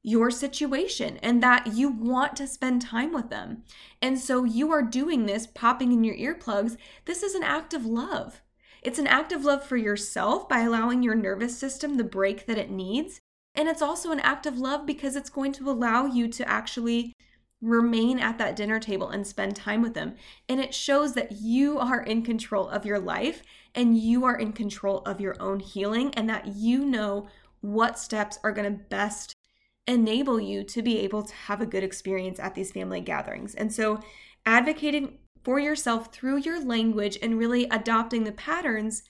your 0.04 0.30
situation 0.30 1.18
and 1.24 1.42
that 1.42 1.74
you 1.74 1.90
want 1.90 2.36
to 2.36 2.46
spend 2.46 2.82
time 2.82 3.14
with 3.14 3.30
them. 3.30 3.64
And 4.02 4.20
so 4.20 4.44
you 4.44 4.72
are 4.72 4.82
doing 4.82 5.26
this, 5.26 5.48
popping 5.48 5.94
in 5.94 6.04
your 6.04 6.16
earplugs. 6.16 6.76
This 7.06 7.24
is 7.24 7.34
an 7.34 7.44
act 7.44 7.74
of 7.74 7.86
love. 7.86 8.42
It's 8.84 9.00
an 9.00 9.08
act 9.08 9.32
of 9.32 9.46
love 9.46 9.64
for 9.64 9.78
yourself 9.78 10.50
by 10.50 10.60
allowing 10.60 11.04
your 11.04 11.16
nervous 11.16 11.58
system 11.58 11.96
the 11.96 12.04
break 12.04 12.46
that 12.46 12.58
it 12.58 12.70
needs. 12.70 13.20
And 13.56 13.70
it's 13.70 13.82
also 13.82 14.12
an 14.12 14.20
act 14.20 14.46
of 14.46 14.58
love 14.58 14.86
because 14.86 15.16
it's 15.16 15.30
going 15.30 15.54
to 15.54 15.70
allow 15.70 16.06
you 16.06 16.28
to 16.28 16.48
actually 16.50 17.14
remain 17.62 18.20
at 18.20 18.38
that 18.38 18.56
dinner 18.56 18.80
table 18.80 19.10
and 19.10 19.26
spend 19.26 19.56
time 19.56 19.82
with 19.82 19.94
them. 19.94 20.16
And 20.50 20.60
it 20.60 20.74
shows 20.74 21.14
that 21.14 21.32
you 21.32 21.80
are 21.80 22.02
in 22.02 22.24
control 22.24 22.68
of 22.68 22.86
your 22.86 23.00
life 23.00 23.42
and 23.74 23.98
you 23.98 24.26
are 24.26 24.38
in 24.38 24.52
control 24.52 25.00
of 25.06 25.22
your 25.22 25.36
own 25.40 25.62
healing 25.62 26.14
and 26.16 26.30
that 26.30 26.48
you 26.48 26.84
know 26.84 27.28
what 27.62 27.98
steps 27.98 28.38
are 28.44 28.52
going 28.52 28.70
to 28.70 28.84
best 28.86 29.36
enable 29.88 30.40
you 30.40 30.64
to 30.64 30.82
be 30.82 31.00
able 31.00 31.24
to 31.24 31.34
have 31.34 31.62
a 31.62 31.66
good 31.66 31.84
experience 31.84 32.40
at 32.40 32.56
these 32.56 32.72
family 32.72 33.00
gatherings. 33.00 33.56
And 33.56 33.72
so, 33.72 34.02
advocating 34.46 35.20
for 35.44 35.60
yourself 35.60 36.14
through 36.14 36.38
your 36.38 36.64
language 36.64 37.18
and 37.22 37.38
really 37.38 37.66
adopting 37.66 38.24
the 38.24 38.32
patterns 38.32 39.04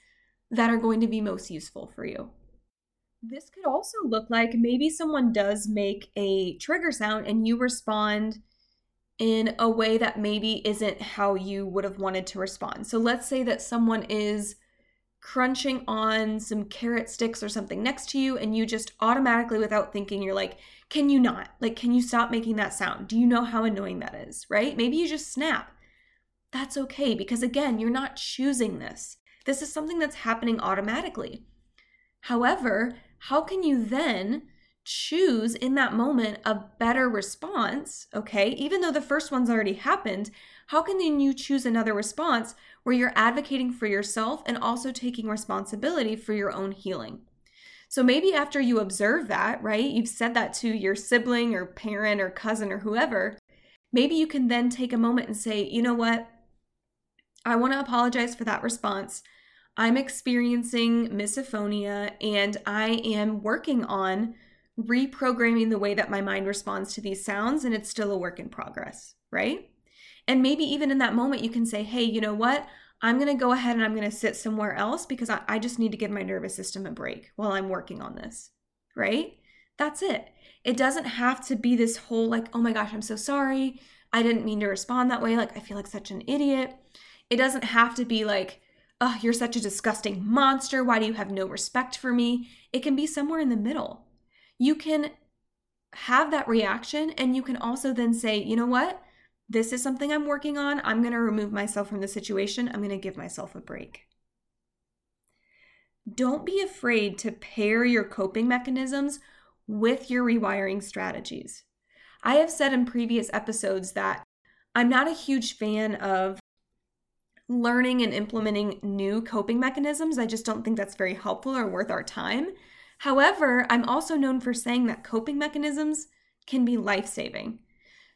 that 0.51 0.69
are 0.69 0.77
going 0.77 1.01
to 1.01 1.07
be 1.07 1.21
most 1.21 1.49
useful 1.49 1.91
for 1.95 2.05
you. 2.05 2.29
This 3.21 3.49
could 3.49 3.65
also 3.65 3.97
look 4.03 4.29
like 4.29 4.53
maybe 4.53 4.89
someone 4.89 5.31
does 5.31 5.67
make 5.67 6.11
a 6.15 6.57
trigger 6.57 6.91
sound 6.91 7.25
and 7.25 7.47
you 7.47 7.57
respond 7.57 8.39
in 9.17 9.55
a 9.59 9.69
way 9.69 9.97
that 9.97 10.19
maybe 10.19 10.61
isn't 10.67 11.01
how 11.01 11.35
you 11.35 11.65
would 11.65 11.83
have 11.83 11.99
wanted 11.99 12.27
to 12.27 12.39
respond. 12.39 12.85
So 12.85 12.97
let's 12.97 13.27
say 13.27 13.43
that 13.43 13.61
someone 13.61 14.03
is 14.03 14.55
crunching 15.21 15.85
on 15.87 16.37
some 16.37 16.65
carrot 16.65 17.09
sticks 17.09 17.41
or 17.41 17.47
something 17.47 17.81
next 17.81 18.09
to 18.09 18.19
you 18.19 18.37
and 18.37 18.57
you 18.57 18.65
just 18.65 18.91
automatically 18.99 19.57
without 19.57 19.93
thinking 19.93 20.21
you're 20.21 20.33
like 20.33 20.57
can 20.89 21.09
you 21.09 21.19
not? 21.19 21.49
Like 21.61 21.77
can 21.77 21.93
you 21.93 22.01
stop 22.01 22.29
making 22.29 22.57
that 22.57 22.73
sound? 22.73 23.07
Do 23.07 23.17
you 23.17 23.25
know 23.25 23.45
how 23.45 23.63
annoying 23.63 23.99
that 23.99 24.13
is? 24.13 24.45
Right? 24.49 24.75
Maybe 24.75 24.97
you 24.97 25.07
just 25.07 25.31
snap 25.31 25.71
that's 26.53 26.77
okay 26.77 27.13
because 27.13 27.43
again 27.43 27.79
you're 27.79 27.89
not 27.89 28.15
choosing 28.15 28.79
this 28.79 29.17
this 29.45 29.61
is 29.61 29.73
something 29.73 29.99
that's 29.99 30.17
happening 30.17 30.59
automatically 30.59 31.43
however 32.21 32.95
how 33.29 33.41
can 33.41 33.63
you 33.63 33.83
then 33.83 34.43
choose 34.85 35.55
in 35.55 35.75
that 35.75 35.93
moment 35.93 36.39
a 36.45 36.55
better 36.79 37.09
response 37.09 38.07
okay 38.13 38.49
even 38.51 38.81
though 38.81 38.91
the 38.91 39.01
first 39.01 39.31
one's 39.31 39.49
already 39.49 39.73
happened 39.73 40.29
how 40.67 40.81
can 40.81 40.97
then 40.97 41.19
you 41.19 41.33
choose 41.33 41.65
another 41.65 41.93
response 41.93 42.55
where 42.83 42.95
you're 42.95 43.13
advocating 43.15 43.71
for 43.71 43.87
yourself 43.87 44.41
and 44.45 44.57
also 44.57 44.91
taking 44.91 45.27
responsibility 45.27 46.15
for 46.15 46.33
your 46.33 46.51
own 46.51 46.71
healing? 46.71 47.21
So 47.89 48.01
maybe 48.01 48.33
after 48.33 48.59
you 48.59 48.79
observe 48.79 49.27
that, 49.27 49.61
right, 49.61 49.83
you've 49.83 50.07
said 50.07 50.33
that 50.33 50.53
to 50.55 50.67
your 50.67 50.95
sibling 50.95 51.53
or 51.53 51.65
parent 51.65 52.21
or 52.21 52.29
cousin 52.29 52.71
or 52.71 52.79
whoever, 52.79 53.37
maybe 53.91 54.15
you 54.15 54.25
can 54.25 54.47
then 54.47 54.69
take 54.69 54.93
a 54.93 54.97
moment 54.97 55.27
and 55.27 55.37
say, 55.37 55.63
you 55.63 55.81
know 55.81 55.93
what? 55.93 56.27
I 57.45 57.55
want 57.55 57.73
to 57.73 57.79
apologize 57.79 58.35
for 58.35 58.43
that 58.45 58.63
response. 58.63 59.23
I'm 59.75 59.97
experiencing 59.97 61.09
misophonia 61.09 62.11
and 62.21 62.57
I 62.65 63.01
am 63.03 63.41
working 63.41 63.83
on 63.85 64.35
reprogramming 64.79 65.69
the 65.69 65.79
way 65.79 65.93
that 65.93 66.09
my 66.09 66.21
mind 66.21 66.47
responds 66.47 66.93
to 66.93 67.01
these 67.01 67.23
sounds, 67.23 67.63
and 67.63 67.73
it's 67.73 67.89
still 67.89 68.11
a 68.11 68.17
work 68.17 68.39
in 68.39 68.49
progress, 68.49 69.15
right? 69.31 69.69
And 70.27 70.41
maybe 70.41 70.63
even 70.63 70.89
in 70.89 70.99
that 70.99 71.15
moment, 71.15 71.43
you 71.43 71.49
can 71.49 71.65
say, 71.65 71.83
hey, 71.83 72.03
you 72.03 72.21
know 72.21 72.33
what? 72.33 72.65
I'm 73.01 73.19
going 73.19 73.27
to 73.27 73.39
go 73.39 73.51
ahead 73.51 73.75
and 73.75 73.83
I'm 73.83 73.95
going 73.95 74.09
to 74.09 74.15
sit 74.15 74.35
somewhere 74.35 74.73
else 74.75 75.05
because 75.05 75.29
I, 75.29 75.41
I 75.47 75.59
just 75.59 75.77
need 75.77 75.91
to 75.91 75.97
give 75.97 76.09
my 76.09 76.23
nervous 76.23 76.55
system 76.55 76.85
a 76.85 76.91
break 76.91 77.31
while 77.35 77.51
I'm 77.51 77.69
working 77.69 78.01
on 78.01 78.15
this, 78.15 78.51
right? 78.95 79.33
That's 79.77 80.01
it. 80.01 80.29
It 80.63 80.77
doesn't 80.77 81.05
have 81.05 81.45
to 81.47 81.55
be 81.55 81.75
this 81.75 81.97
whole, 81.97 82.29
like, 82.29 82.47
oh 82.53 82.59
my 82.59 82.71
gosh, 82.71 82.93
I'm 82.93 83.01
so 83.01 83.17
sorry. 83.17 83.81
I 84.13 84.23
didn't 84.23 84.45
mean 84.45 84.61
to 84.61 84.67
respond 84.67 85.11
that 85.11 85.21
way. 85.21 85.35
Like, 85.35 85.57
I 85.57 85.59
feel 85.59 85.75
like 85.75 85.87
such 85.87 86.11
an 86.11 86.23
idiot. 86.27 86.73
It 87.33 87.37
doesn't 87.37 87.63
have 87.63 87.95
to 87.95 88.05
be 88.05 88.25
like, 88.25 88.61
oh, 89.01 89.17
you're 89.23 89.33
such 89.33 89.55
a 89.55 89.59
disgusting 89.59 90.23
monster. 90.23 90.83
Why 90.83 90.99
do 90.99 91.07
you 91.07 91.13
have 91.13 91.31
no 91.31 91.47
respect 91.47 91.97
for 91.97 92.13
me? 92.13 92.47
It 92.71 92.83
can 92.83 92.95
be 92.95 93.07
somewhere 93.07 93.39
in 93.39 93.49
the 93.49 93.55
middle. 93.55 94.05
You 94.59 94.75
can 94.75 95.09
have 95.95 96.29
that 96.29 96.47
reaction 96.47 97.09
and 97.17 97.35
you 97.35 97.41
can 97.41 97.57
also 97.57 97.91
then 97.91 98.13
say, 98.13 98.37
you 98.37 98.55
know 98.55 98.67
what? 98.67 99.01
This 99.49 99.73
is 99.73 99.81
something 99.81 100.11
I'm 100.11 100.27
working 100.27 100.59
on. 100.59 100.79
I'm 100.83 101.01
going 101.01 101.13
to 101.13 101.17
remove 101.17 101.51
myself 101.51 101.89
from 101.89 102.01
the 102.01 102.07
situation. 102.07 102.67
I'm 102.67 102.81
going 102.81 102.89
to 102.89 102.97
give 102.97 103.17
myself 103.17 103.55
a 103.55 103.61
break. 103.61 104.01
Don't 106.13 106.45
be 106.45 106.61
afraid 106.61 107.17
to 107.17 107.31
pair 107.31 107.83
your 107.83 108.03
coping 108.03 108.47
mechanisms 108.47 109.19
with 109.65 110.11
your 110.11 110.23
rewiring 110.23 110.83
strategies. 110.83 111.63
I 112.21 112.35
have 112.35 112.51
said 112.51 112.73
in 112.73 112.85
previous 112.85 113.31
episodes 113.33 113.93
that 113.93 114.23
I'm 114.75 114.87
not 114.87 115.07
a 115.07 115.15
huge 115.15 115.57
fan 115.57 115.95
of 115.95 116.39
learning 117.49 118.01
and 118.01 118.13
implementing 118.13 118.79
new 118.81 119.21
coping 119.21 119.59
mechanisms. 119.59 120.17
I 120.17 120.25
just 120.25 120.45
don't 120.45 120.63
think 120.63 120.77
that's 120.77 120.95
very 120.95 121.13
helpful 121.13 121.55
or 121.55 121.67
worth 121.67 121.91
our 121.91 122.03
time. 122.03 122.49
However, 122.99 123.65
I'm 123.69 123.83
also 123.83 124.15
known 124.15 124.39
for 124.39 124.53
saying 124.53 124.87
that 124.87 125.03
coping 125.03 125.37
mechanisms 125.37 126.07
can 126.47 126.63
be 126.63 126.77
life 126.77 127.07
saving. 127.07 127.59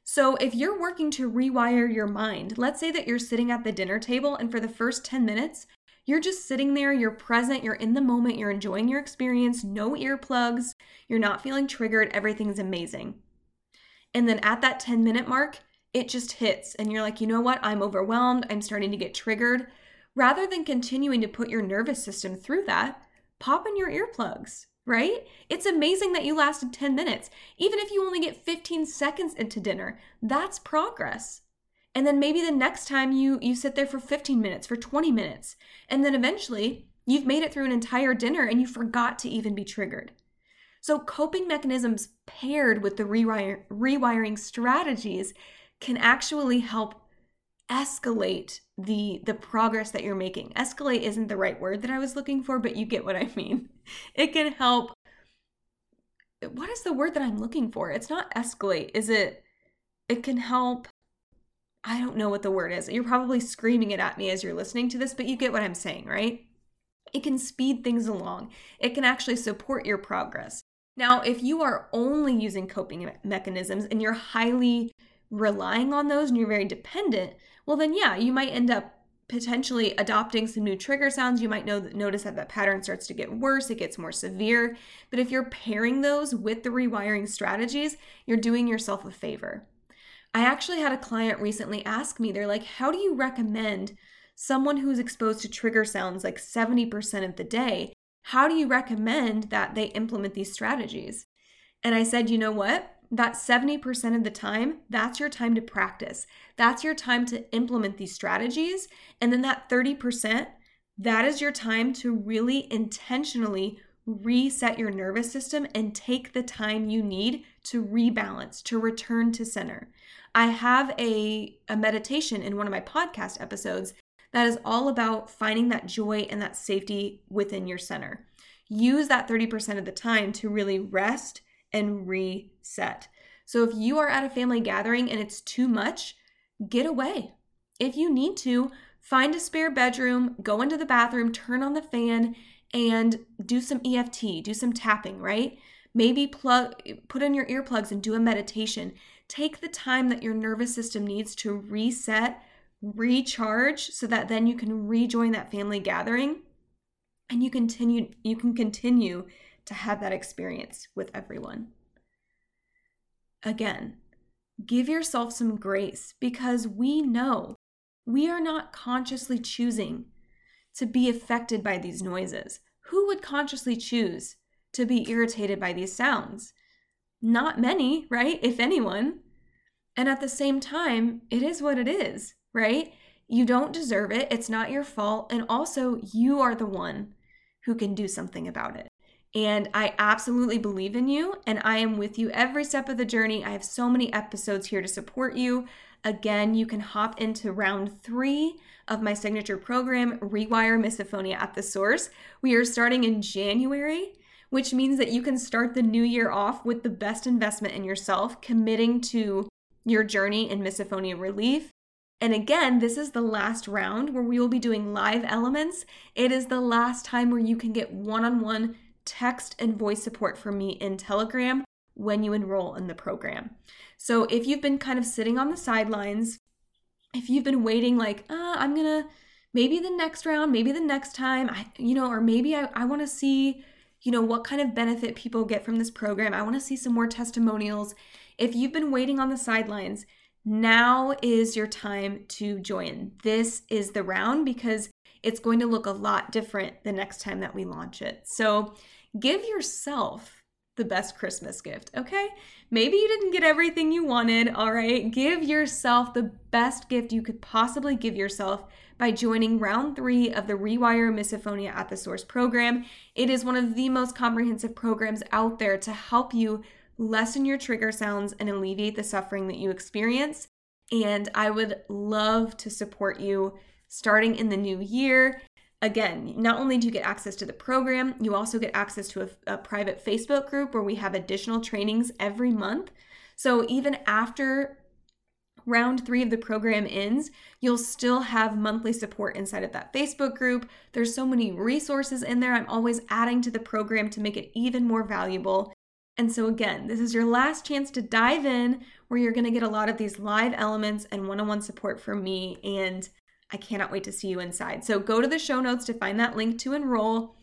So, 0.04 0.36
if 0.36 0.56
you're 0.56 0.80
working 0.80 1.12
to 1.12 1.30
rewire 1.30 1.94
your 1.94 2.08
mind, 2.08 2.58
let's 2.58 2.80
say 2.80 2.92
that 2.92 3.08
you're 3.08 3.20
sitting 3.20 3.52
at 3.52 3.66
the 3.66 3.74
dinner 3.74 4.00
table 4.00 4.38
and 4.38 4.50
for 4.50 4.62
the 4.62 4.70
first 4.70 5.04
10 5.04 5.26
minutes, 5.26 5.68
you're 6.06 6.22
just 6.22 6.48
sitting 6.48 6.74
there, 6.74 6.94
you're 6.94 7.12
present, 7.12 7.66
you're 7.66 7.74
in 7.74 7.94
the 7.94 8.00
moment, 8.00 8.38
you're 8.38 8.50
enjoying 8.50 8.88
your 8.88 9.02
experience, 9.02 9.66
no 9.66 9.92
earplugs, 9.92 10.76
you're 11.10 11.20
not 11.20 11.44
feeling 11.44 11.68
triggered, 11.68 12.10
everything's 12.14 12.60
amazing. 12.60 13.16
And 14.14 14.30
then 14.30 14.40
at 14.40 14.62
that 14.62 14.80
10 14.80 15.04
minute 15.04 15.28
mark, 15.28 15.60
it 15.98 16.10
just 16.10 16.34
hits, 16.34 16.76
and 16.76 16.92
you're 16.92 17.02
like, 17.02 17.20
you 17.20 17.28
know 17.28 17.42
what? 17.42 17.60
I'm 17.64 17.82
overwhelmed, 17.82 18.46
I'm 18.50 18.62
starting 18.62 18.92
to 18.92 18.98
get 18.98 19.14
triggered. 19.14 19.68
Rather 20.16 20.48
than 20.48 20.66
continuing 20.66 21.22
to 21.22 21.28
put 21.28 21.50
your 21.50 21.62
nervous 21.62 22.04
system 22.04 22.36
through 22.36 22.66
that, 22.66 23.02
pop 23.40 23.68
in 23.68 23.78
your 23.78 23.92
earplugs 23.92 24.66
right? 24.88 25.28
It's 25.50 25.66
amazing 25.66 26.14
that 26.14 26.24
you 26.24 26.36
lasted 26.36 26.72
10 26.72 26.96
minutes. 26.96 27.30
Even 27.58 27.78
if 27.78 27.92
you 27.92 28.06
only 28.06 28.22
get 28.22 28.46
15 28.46 28.86
seconds 28.86 29.34
into 29.34 29.60
dinner, 29.60 30.00
that's 30.22 30.58
progress. 30.58 31.42
And 31.94 32.08
then 32.08 32.20
maybe 32.20 32.42
the 32.42 32.52
next 32.52 32.88
time 32.88 33.12
you 33.12 33.38
you 33.42 33.54
sit 33.54 33.76
there 33.76 33.86
for 33.86 34.00
15 34.00 34.40
minutes, 34.40 34.66
for 34.66 34.78
20 34.78 35.12
minutes, 35.12 35.58
and 35.90 36.06
then 36.06 36.16
eventually 36.16 36.88
you've 37.06 37.26
made 37.26 37.44
it 37.44 37.54
through 37.54 37.66
an 37.66 37.72
entire 37.72 38.14
dinner 38.14 38.46
and 38.46 38.62
you 38.62 38.68
forgot 38.68 39.20
to 39.20 39.30
even 39.30 39.54
be 39.54 39.66
triggered. 39.66 40.14
So 40.80 41.00
coping 41.00 41.48
mechanisms 41.48 42.10
paired 42.26 42.82
with 42.82 42.96
the 42.98 43.04
rewiring 43.04 44.40
strategies 44.40 45.34
can 45.80 45.98
actually 45.98 46.60
help 46.60 46.96
escalate 47.70 48.62
the 48.78 49.22
the 49.26 49.34
progress 49.34 49.92
that 49.92 50.04
you're 50.04 50.16
making. 50.16 50.54
Escalate 50.56 51.02
isn't 51.02 51.28
the 51.28 51.38
right 51.38 51.60
word 51.60 51.82
that 51.82 51.92
I 51.92 52.00
was 52.00 52.16
looking 52.16 52.44
for, 52.44 52.60
but 52.60 52.76
you 52.76 52.86
get 52.86 53.06
what 53.06 53.16
I 53.16 53.30
mean. 53.36 53.70
It 54.16 54.34
can 54.34 54.54
help 54.54 54.94
what 56.52 56.70
is 56.70 56.84
the 56.84 56.94
word 56.94 57.14
that 57.16 57.24
I'm 57.24 57.40
looking 57.40 57.72
for? 57.72 57.92
It's 57.92 58.10
not 58.10 58.34
escalate. 58.36 58.92
Is 58.94 59.10
it 59.10 59.44
it 60.08 60.24
can 60.24 60.38
help 60.38 60.88
I 61.84 62.00
don't 62.00 62.18
know 62.18 62.30
what 62.30 62.42
the 62.42 62.52
word 62.52 62.74
is. 62.74 62.90
You're 62.90 63.04
probably 63.04 63.40
screaming 63.40 63.92
it 63.92 64.00
at 64.00 64.18
me 64.18 64.30
as 64.30 64.44
you're 64.44 64.54
listening 64.54 64.90
to 64.90 64.98
this, 64.98 65.14
but 65.14 65.26
you 65.26 65.38
get 65.38 65.54
what 65.54 65.64
I'm 65.64 65.76
saying, 65.76 66.06
right? 66.06 66.46
It 67.14 67.24
can 67.24 67.38
speed 67.38 67.84
things 67.84 68.08
along. 68.08 68.52
It 68.80 68.90
can 68.90 69.06
actually 69.06 69.38
support 69.38 69.86
your 69.86 69.98
progress. 69.98 70.62
Now, 70.98 71.22
if 71.22 71.42
you 71.42 71.62
are 71.62 71.88
only 71.94 72.36
using 72.36 72.68
coping 72.68 73.10
mechanisms 73.24 73.86
and 73.86 74.02
you're 74.02 74.14
highly 74.14 74.92
relying 75.30 75.94
on 75.94 76.08
those 76.08 76.30
and 76.30 76.38
you're 76.38 76.48
very 76.48 76.66
dependent, 76.66 77.34
well, 77.66 77.78
then 77.78 77.94
yeah, 77.94 78.16
you 78.16 78.32
might 78.32 78.50
end 78.50 78.72
up 78.72 78.94
potentially 79.28 79.94
adopting 79.98 80.48
some 80.48 80.64
new 80.64 80.76
trigger 80.76 81.10
sounds. 81.10 81.42
You 81.42 81.50
might 81.50 81.66
know 81.66 81.80
notice 81.94 82.24
that 82.24 82.36
that 82.38 82.50
pattern 82.50 82.82
starts 82.82 83.08
to 83.08 83.14
get 83.14 83.34
worse, 83.34 83.70
it 83.70 83.78
gets 83.78 83.98
more 83.98 84.12
severe. 84.12 84.78
But 85.10 85.20
if 85.20 85.30
you're 85.30 85.50
pairing 85.50 86.02
those 86.02 86.34
with 86.34 86.64
the 86.64 86.70
rewiring 86.70 87.28
strategies, 87.28 87.98
you're 88.26 88.38
doing 88.38 88.68
yourself 88.68 89.06
a 89.06 89.12
favor. 89.12 89.68
I 90.34 90.42
actually 90.42 90.80
had 90.80 90.92
a 90.92 90.98
client 90.98 91.40
recently 91.40 91.86
ask 91.86 92.20
me, 92.20 92.32
they're 92.32 92.48
like, 92.48 92.64
how 92.64 92.92
do 92.92 92.98
you 92.98 93.16
recommend 93.16 93.98
someone 94.36 94.78
who's 94.78 95.00
exposed 95.00 95.42
to 95.42 95.50
trigger 95.50 95.84
sounds 95.84 96.24
like 96.24 96.38
70% 96.38 97.26
of 97.26 97.36
the 97.36 97.44
day? 97.44 97.94
How 98.24 98.48
do 98.48 98.56
you 98.56 98.68
recommend 98.68 99.46
that 99.46 99.74
they 99.74 99.86
implement 99.86 100.34
these 100.36 100.54
strategies? 100.54 101.26
And 101.84 101.96
I 101.96 102.04
said, 102.04 102.30
you 102.30 102.38
know 102.38 102.52
what? 102.52 102.97
That 103.12 103.34
70% 103.34 104.16
of 104.16 104.24
the 104.24 104.32
time, 104.32 104.80
that's 104.90 105.20
your 105.20 105.30
time 105.30 105.56
to 105.56 105.62
practice. 105.62 106.28
That's 106.58 106.84
your 106.84 106.96
time 106.96 107.26
to 107.28 107.50
implement 107.54 107.98
these 107.98 108.14
strategies. 108.14 108.88
And 109.22 109.32
then 109.32 109.42
that 109.44 109.70
30%, 109.70 110.48
that 110.98 111.26
is 111.26 111.42
your 111.42 111.52
time 111.52 111.94
to 111.94 112.16
really 112.16 112.72
intentionally 112.72 113.80
reset 114.06 114.80
your 114.80 114.90
nervous 114.90 115.32
system 115.32 115.68
and 115.76 115.94
take 115.94 116.32
the 116.32 116.44
time 116.44 116.90
you 116.90 117.04
need 117.04 117.44
to 117.64 117.84
rebalance, 117.84 118.64
to 118.64 118.80
return 118.80 119.32
to 119.34 119.46
center. 119.46 119.90
I 120.34 120.48
have 120.48 120.94
a, 120.98 121.58
a 121.68 121.76
meditation 121.76 122.42
in 122.42 122.56
one 122.56 122.68
of 122.68 122.72
my 122.72 122.80
podcast 122.80 123.42
episodes 123.42 123.94
that 124.34 124.48
is 124.48 124.60
all 124.64 124.88
about 124.88 125.30
finding 125.30 125.70
that 125.70 125.88
joy 125.88 126.28
and 126.30 126.42
that 126.42 126.56
safety 126.56 127.22
within 127.30 127.68
your 127.68 127.78
center. 127.78 128.26
Use 128.70 129.08
that 129.08 129.28
30% 129.28 129.78
of 129.78 129.86
the 129.86 129.92
time 129.92 130.32
to 130.34 130.50
really 130.50 130.80
rest 130.80 131.42
and 131.74 132.08
reset. 132.08 133.08
So 133.46 133.64
if 133.64 133.72
you 133.74 133.98
are 133.98 134.10
at 134.10 134.26
a 134.26 134.30
family 134.30 134.60
gathering 134.60 135.10
and 135.10 135.20
it's 135.20 135.42
too 135.42 135.68
much, 135.68 136.16
get 136.68 136.86
away. 136.86 137.34
If 137.80 137.96
you 137.96 138.14
need 138.14 138.38
to, 138.38 138.72
find 139.00 139.34
a 139.36 139.40
spare 139.40 139.72
bedroom, 139.72 140.36
go 140.44 140.62
into 140.62 140.78
the 140.78 140.86
bathroom, 140.86 141.32
turn 141.32 141.64
on 141.64 141.74
the 141.74 141.82
fan, 141.82 142.36
and 142.74 143.20
do 143.46 143.62
some 143.62 143.82
EFT, 143.86 144.44
do 144.44 144.54
some 144.54 144.74
tapping, 144.74 145.20
right? 145.20 145.58
Maybe 145.94 146.28
plug 146.28 146.76
put 147.08 147.24
in 147.24 147.34
your 147.34 147.46
earplugs 147.46 147.92
and 147.92 148.04
do 148.04 148.14
a 148.14 148.20
meditation. 148.20 148.94
Take 149.28 149.62
the 149.62 149.68
time 149.68 150.10
that 150.10 150.24
your 150.24 150.34
nervous 150.34 150.76
system 150.76 151.08
needs 151.08 151.36
to 151.36 151.54
reset, 151.54 152.42
recharge 152.82 153.88
so 153.92 154.08
that 154.08 154.28
then 154.28 154.46
you 154.46 154.56
can 154.56 154.88
rejoin 154.88 155.32
that 155.32 155.52
family 155.52 155.80
gathering 155.80 156.42
and 157.30 157.44
you 157.44 157.50
continue 157.50 158.10
you 158.24 158.36
can 158.36 158.54
continue 158.56 159.26
to 159.68 159.74
have 159.74 160.00
that 160.02 160.12
experience 160.12 160.88
with 160.96 161.12
everyone. 161.14 161.68
Again, 163.44 163.98
give 164.66 164.90
yourself 164.90 165.34
some 165.34 165.56
grace 165.58 166.16
because 166.20 166.68
we 166.68 167.02
know 167.02 167.56
we 168.06 168.30
are 168.30 168.42
not 168.42 168.74
consciously 168.74 169.38
choosing 169.38 170.06
to 170.76 170.86
be 170.86 171.10
affected 171.10 171.64
by 171.64 171.78
these 171.78 172.02
noises. 172.02 172.60
Who 172.90 173.08
would 173.08 173.22
consciously 173.22 173.76
choose 173.76 174.38
to 174.74 174.86
be 174.86 175.10
irritated 175.10 175.60
by 175.60 175.74
these 175.74 175.94
sounds? 175.94 176.54
Not 177.22 177.60
many, 177.60 178.08
right? 178.10 178.40
If 178.42 178.60
anyone. 178.60 179.20
And 179.96 180.08
at 180.08 180.22
the 180.22 180.30
same 180.30 180.60
time, 180.60 181.22
it 181.30 181.44
is 181.44 181.62
what 181.62 181.78
it 181.78 181.88
is, 181.88 182.36
right? 182.54 182.94
You 183.28 183.46
don't 183.46 183.74
deserve 183.74 184.12
it. 184.12 184.32
It's 184.32 184.50
not 184.50 184.72
your 184.72 184.84
fault. 184.84 185.32
And 185.32 185.46
also, 185.50 186.00
you 186.14 186.40
are 186.40 186.56
the 186.56 186.66
one 186.66 187.14
who 187.66 187.76
can 187.76 187.94
do 187.94 188.08
something 188.08 188.48
about 188.48 188.78
it. 188.78 188.88
And 189.36 189.70
I 189.74 189.94
absolutely 190.00 190.58
believe 190.58 190.96
in 190.96 191.08
you, 191.08 191.36
and 191.46 191.62
I 191.64 191.78
am 191.78 191.98
with 191.98 192.18
you 192.18 192.30
every 192.32 192.64
step 192.64 192.90
of 192.90 192.98
the 192.98 193.06
journey. 193.06 193.44
I 193.44 193.50
have 193.50 193.64
so 193.64 193.90
many 193.90 194.12
episodes 194.14 194.68
here 194.68 194.82
to 194.82 194.88
support 194.88 195.36
you. 195.36 195.68
Again, 196.04 196.56
you 196.56 196.66
can 196.66 196.80
hop 196.80 197.20
into 197.20 197.52
round 197.52 198.02
three 198.02 198.56
of 198.88 199.02
my 199.02 199.14
signature 199.14 199.58
program, 199.58 200.18
Rewire 200.20 200.80
Misophonia 200.80 201.36
at 201.36 201.54
the 201.54 201.62
Source. 201.64 202.10
We 202.42 202.56
are 202.56 202.64
starting 202.64 203.04
in 203.04 203.22
January, 203.22 204.14
which 204.50 204.74
means 204.74 204.98
that 204.98 205.12
you 205.12 205.22
can 205.22 205.38
start 205.38 205.74
the 205.74 205.82
new 205.82 206.04
year 206.04 206.32
off 206.32 206.64
with 206.64 206.84
the 206.84 206.90
best 206.90 207.28
investment 207.28 207.74
in 207.74 207.84
yourself, 207.84 208.40
committing 208.42 209.02
to 209.02 209.50
your 209.84 210.04
journey 210.04 210.50
in 210.50 210.62
misophonia 210.62 211.20
relief. 211.20 211.72
And 212.20 212.34
again, 212.34 212.80
this 212.80 212.98
is 212.98 213.12
the 213.12 213.22
last 213.22 213.68
round 213.68 214.14
where 214.14 214.24
we 214.24 214.40
will 214.40 214.48
be 214.48 214.60
doing 214.60 214.94
live 214.94 215.24
elements. 215.26 215.86
It 216.16 216.32
is 216.32 216.48
the 216.48 216.62
last 216.62 217.06
time 217.06 217.30
where 217.30 217.40
you 217.40 217.56
can 217.56 217.74
get 217.74 217.92
one 217.92 218.26
on 218.26 218.40
one 218.40 218.76
text 219.08 219.56
and 219.58 219.80
voice 219.80 220.04
support 220.04 220.38
from 220.38 220.58
me 220.58 220.72
in 220.72 220.98
Telegram 220.98 221.64
when 221.96 222.24
you 222.24 222.34
enroll 222.34 222.76
in 222.76 222.86
the 222.86 222.94
program. 222.94 223.52
So 223.98 224.26
if 224.26 224.46
you've 224.46 224.62
been 224.62 224.78
kind 224.78 225.00
of 225.00 225.06
sitting 225.06 225.40
on 225.40 225.50
the 225.50 225.58
sidelines, 225.58 226.38
if 227.16 227.30
you've 227.30 227.44
been 227.44 227.64
waiting, 227.64 227.98
like, 227.98 228.26
uh, 228.30 228.56
I'm 228.58 228.76
gonna 228.76 229.08
maybe 229.54 229.80
the 229.80 229.90
next 229.90 230.26
round, 230.26 230.52
maybe 230.52 230.72
the 230.72 230.80
next 230.80 231.16
time, 231.16 231.50
I, 231.50 231.66
you 231.78 231.96
know, 231.96 232.08
or 232.08 232.22
maybe 232.22 232.56
I, 232.56 232.70
I 232.76 232.86
wanna 232.86 233.08
see, 233.08 233.64
you 234.02 234.12
know, 234.12 234.22
what 234.22 234.44
kind 234.44 234.62
of 234.62 234.76
benefit 234.76 235.16
people 235.16 235.46
get 235.46 235.66
from 235.66 235.78
this 235.78 235.90
program. 235.90 236.34
I 236.34 236.44
wanna 236.44 236.60
see 236.60 236.76
some 236.76 236.94
more 236.94 237.08
testimonials. 237.08 237.96
If 238.38 238.54
you've 238.54 238.74
been 238.74 238.92
waiting 238.92 239.20
on 239.20 239.30
the 239.30 239.38
sidelines, 239.38 240.06
now 240.46 241.14
is 241.24 241.56
your 241.56 241.68
time 241.68 242.26
to 242.30 242.60
join. 242.60 243.12
This 243.24 243.64
is 243.70 243.92
the 243.92 244.04
round 244.04 244.46
because 244.46 244.90
it's 245.24 245.40
going 245.40 245.60
to 245.60 245.66
look 245.66 245.88
a 245.88 245.92
lot 245.92 246.32
different 246.32 246.84
the 246.84 246.92
next 246.92 247.22
time 247.22 247.40
that 247.42 247.54
we 247.54 247.66
launch 247.66 248.02
it. 248.02 248.22
So 248.26 248.76
give 249.20 249.44
yourself 249.44 250.44
the 250.78 250.86
best 250.86 251.18
Christmas 251.18 251.60
gift, 251.60 251.92
okay? 251.98 252.30
Maybe 252.70 252.98
you 252.98 253.08
didn't 253.08 253.32
get 253.32 253.44
everything 253.44 253.92
you 253.92 254.06
wanted, 254.06 254.50
all 254.50 254.72
right? 254.72 255.12
Give 255.12 255.44
yourself 255.44 256.14
the 256.14 256.32
best 256.52 256.88
gift 256.88 257.12
you 257.12 257.22
could 257.22 257.42
possibly 257.42 257.96
give 257.96 258.16
yourself 258.16 258.66
by 258.98 259.12
joining 259.12 259.60
round 259.60 259.96
three 259.96 260.32
of 260.32 260.48
the 260.48 260.54
Rewire 260.54 261.14
Misophonia 261.14 261.74
at 261.74 261.90
the 261.90 261.98
Source 261.98 262.24
program. 262.24 262.86
It 263.16 263.30
is 263.30 263.44
one 263.44 263.56
of 263.56 263.76
the 263.76 263.90
most 263.90 264.16
comprehensive 264.16 264.76
programs 264.76 265.24
out 265.32 265.60
there 265.60 265.78
to 265.78 265.92
help 265.92 266.34
you 266.34 266.64
lessen 266.98 267.46
your 267.46 267.58
trigger 267.58 267.92
sounds 267.92 268.34
and 268.40 268.50
alleviate 268.50 268.96
the 268.96 269.04
suffering 269.04 269.48
that 269.48 269.58
you 269.58 269.70
experience. 269.70 270.48
And 270.92 271.30
I 271.36 271.50
would 271.50 271.82
love 271.90 272.58
to 272.58 272.70
support 272.70 273.20
you 273.20 273.58
starting 273.88 274.36
in 274.36 274.50
the 274.50 274.58
new 274.58 274.80
year 274.80 275.42
again, 275.82 276.34
not 276.38 276.60
only 276.60 276.78
do 276.78 276.88
you 276.88 276.94
get 276.94 277.06
access 277.06 277.36
to 277.38 277.46
the 277.46 277.54
program, 277.54 278.16
you 278.20 278.36
also 278.36 278.60
get 278.60 278.72
access 278.74 279.08
to 279.10 279.22
a, 279.22 279.54
a, 279.54 279.58
private 279.58 280.04
Facebook 280.04 280.50
group 280.50 280.74
where 280.74 280.84
we 280.84 280.96
have 280.96 281.14
additional 281.14 281.62
trainings 281.62 282.12
every 282.20 282.52
month. 282.52 282.92
So 283.36 283.66
even 283.70 283.98
after 284.08 284.78
round 285.68 286.06
three 286.06 286.24
of 286.24 286.30
the 286.30 286.38
program 286.38 286.88
ends, 286.90 287.30
you'll 287.60 287.78
still 287.78 288.22
have 288.22 288.58
monthly 288.58 288.94
support 288.94 289.36
inside 289.36 289.64
of 289.64 289.74
that 289.74 289.94
Facebook 289.94 290.36
group. 290.36 290.68
There's 290.94 291.14
so 291.14 291.26
many 291.26 291.52
resources 291.52 292.24
in 292.24 292.40
there. 292.40 292.54
I'm 292.54 292.70
always 292.70 293.02
adding 293.10 293.42
to 293.44 293.52
the 293.52 293.60
program 293.60 294.10
to 294.12 294.22
make 294.22 294.38
it 294.38 294.50
even 294.56 294.88
more 294.88 295.04
valuable. 295.04 295.74
And 296.18 296.32
so, 296.32 296.48
again, 296.48 296.88
this 296.88 297.00
is 297.00 297.14
your 297.14 297.26
last 297.26 297.64
chance 297.64 297.92
to 297.92 298.02
dive 298.02 298.46
in 298.46 298.82
where 299.08 299.20
you're 299.20 299.34
going 299.34 299.44
to 299.44 299.52
get 299.52 299.62
a 299.62 299.68
lot 299.68 299.90
of 299.90 299.98
these 299.98 300.18
live 300.18 300.54
elements 300.56 301.06
and 301.12 301.28
one 301.28 301.40
on 301.40 301.48
one 301.48 301.62
support 301.62 302.00
from 302.00 302.24
me. 302.24 302.58
And 302.64 303.08
I 303.52 303.58
cannot 303.58 303.92
wait 303.92 304.04
to 304.06 304.12
see 304.12 304.28
you 304.28 304.40
inside. 304.40 304.84
So 304.84 305.00
go 305.00 305.22
to 305.22 305.28
the 305.28 305.40
show 305.40 305.62
notes 305.62 305.86
to 305.86 305.94
find 305.94 306.20
that 306.20 306.36
link 306.36 306.60
to 306.60 306.74
enroll. 306.74 307.36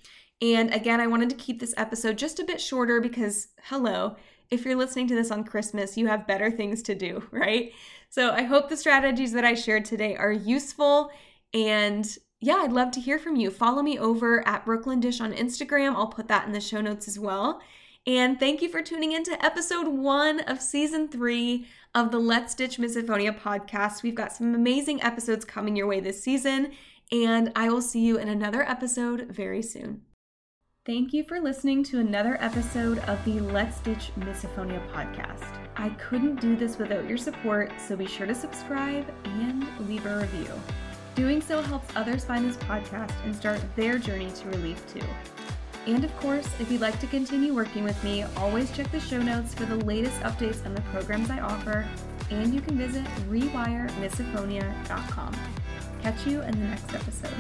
And 0.42 0.72
again, 0.74 1.00
I 1.00 1.06
wanted 1.06 1.30
to 1.30 1.36
keep 1.36 1.60
this 1.60 1.74
episode 1.76 2.18
just 2.18 2.38
a 2.38 2.44
bit 2.44 2.60
shorter 2.60 3.00
because, 3.00 3.48
hello, 3.64 4.16
if 4.50 4.64
you're 4.64 4.76
listening 4.76 5.08
to 5.08 5.14
this 5.14 5.30
on 5.30 5.44
Christmas, 5.44 5.96
you 5.96 6.06
have 6.06 6.26
better 6.26 6.50
things 6.50 6.82
to 6.82 6.94
do, 6.94 7.26
right? 7.30 7.72
So 8.10 8.30
I 8.32 8.42
hope 8.42 8.68
the 8.68 8.76
strategies 8.76 9.32
that 9.32 9.44
I 9.44 9.54
shared 9.54 9.84
today 9.84 10.16
are 10.16 10.32
useful. 10.32 11.10
And 11.52 12.06
yeah, 12.40 12.56
I'd 12.56 12.72
love 12.72 12.90
to 12.92 13.00
hear 13.00 13.18
from 13.18 13.36
you. 13.36 13.50
Follow 13.50 13.82
me 13.82 13.98
over 13.98 14.46
at 14.46 14.66
Brooklyn 14.66 15.00
Disch 15.00 15.20
on 15.20 15.32
Instagram. 15.32 15.94
I'll 15.94 16.08
put 16.08 16.28
that 16.28 16.46
in 16.46 16.52
the 16.52 16.60
show 16.60 16.80
notes 16.80 17.08
as 17.08 17.18
well. 17.18 17.60
And 18.06 18.38
thank 18.38 18.60
you 18.60 18.68
for 18.68 18.82
tuning 18.82 19.12
in 19.12 19.24
to 19.24 19.44
episode 19.44 19.88
one 19.88 20.40
of 20.40 20.60
season 20.60 21.08
three 21.08 21.66
of 21.94 22.10
the 22.10 22.18
Let's 22.18 22.54
Ditch 22.54 22.76
Misophonia 22.76 23.38
podcast. 23.38 24.02
We've 24.02 24.14
got 24.14 24.30
some 24.30 24.54
amazing 24.54 25.02
episodes 25.02 25.46
coming 25.46 25.74
your 25.74 25.86
way 25.86 26.00
this 26.00 26.22
season, 26.22 26.72
and 27.10 27.50
I 27.56 27.70
will 27.70 27.80
see 27.80 28.00
you 28.00 28.18
in 28.18 28.28
another 28.28 28.62
episode 28.62 29.28
very 29.30 29.62
soon. 29.62 30.02
Thank 30.84 31.14
you 31.14 31.24
for 31.24 31.40
listening 31.40 31.82
to 31.84 31.98
another 31.98 32.36
episode 32.42 32.98
of 33.00 33.24
the 33.24 33.40
Let's 33.40 33.80
Ditch 33.80 34.10
Misophonia 34.18 34.86
podcast. 34.92 35.58
I 35.76 35.88
couldn't 35.90 36.42
do 36.42 36.56
this 36.56 36.76
without 36.76 37.08
your 37.08 37.16
support, 37.16 37.72
so 37.80 37.96
be 37.96 38.04
sure 38.04 38.26
to 38.26 38.34
subscribe 38.34 39.10
and 39.24 39.66
leave 39.88 40.04
a 40.04 40.18
review. 40.18 40.52
Doing 41.14 41.40
so 41.40 41.62
helps 41.62 41.88
others 41.96 42.26
find 42.26 42.46
this 42.46 42.58
podcast 42.58 43.14
and 43.24 43.34
start 43.34 43.62
their 43.76 43.98
journey 43.98 44.30
to 44.30 44.48
relief 44.48 44.84
too. 44.92 45.06
And 45.86 46.04
of 46.04 46.16
course, 46.16 46.48
if 46.60 46.70
you'd 46.70 46.80
like 46.80 46.98
to 47.00 47.06
continue 47.06 47.52
working 47.54 47.84
with 47.84 48.02
me, 48.02 48.24
always 48.36 48.74
check 48.74 48.90
the 48.90 49.00
show 49.00 49.20
notes 49.20 49.52
for 49.54 49.66
the 49.66 49.76
latest 49.76 50.18
updates 50.20 50.64
on 50.64 50.74
the 50.74 50.80
programs 50.82 51.28
I 51.30 51.40
offer, 51.40 51.86
and 52.30 52.54
you 52.54 52.62
can 52.62 52.78
visit 52.78 53.04
rewiremisophonia.com. 53.28 55.36
Catch 56.02 56.26
you 56.26 56.40
in 56.42 56.52
the 56.52 56.66
next 56.66 56.94
episode. 56.94 57.34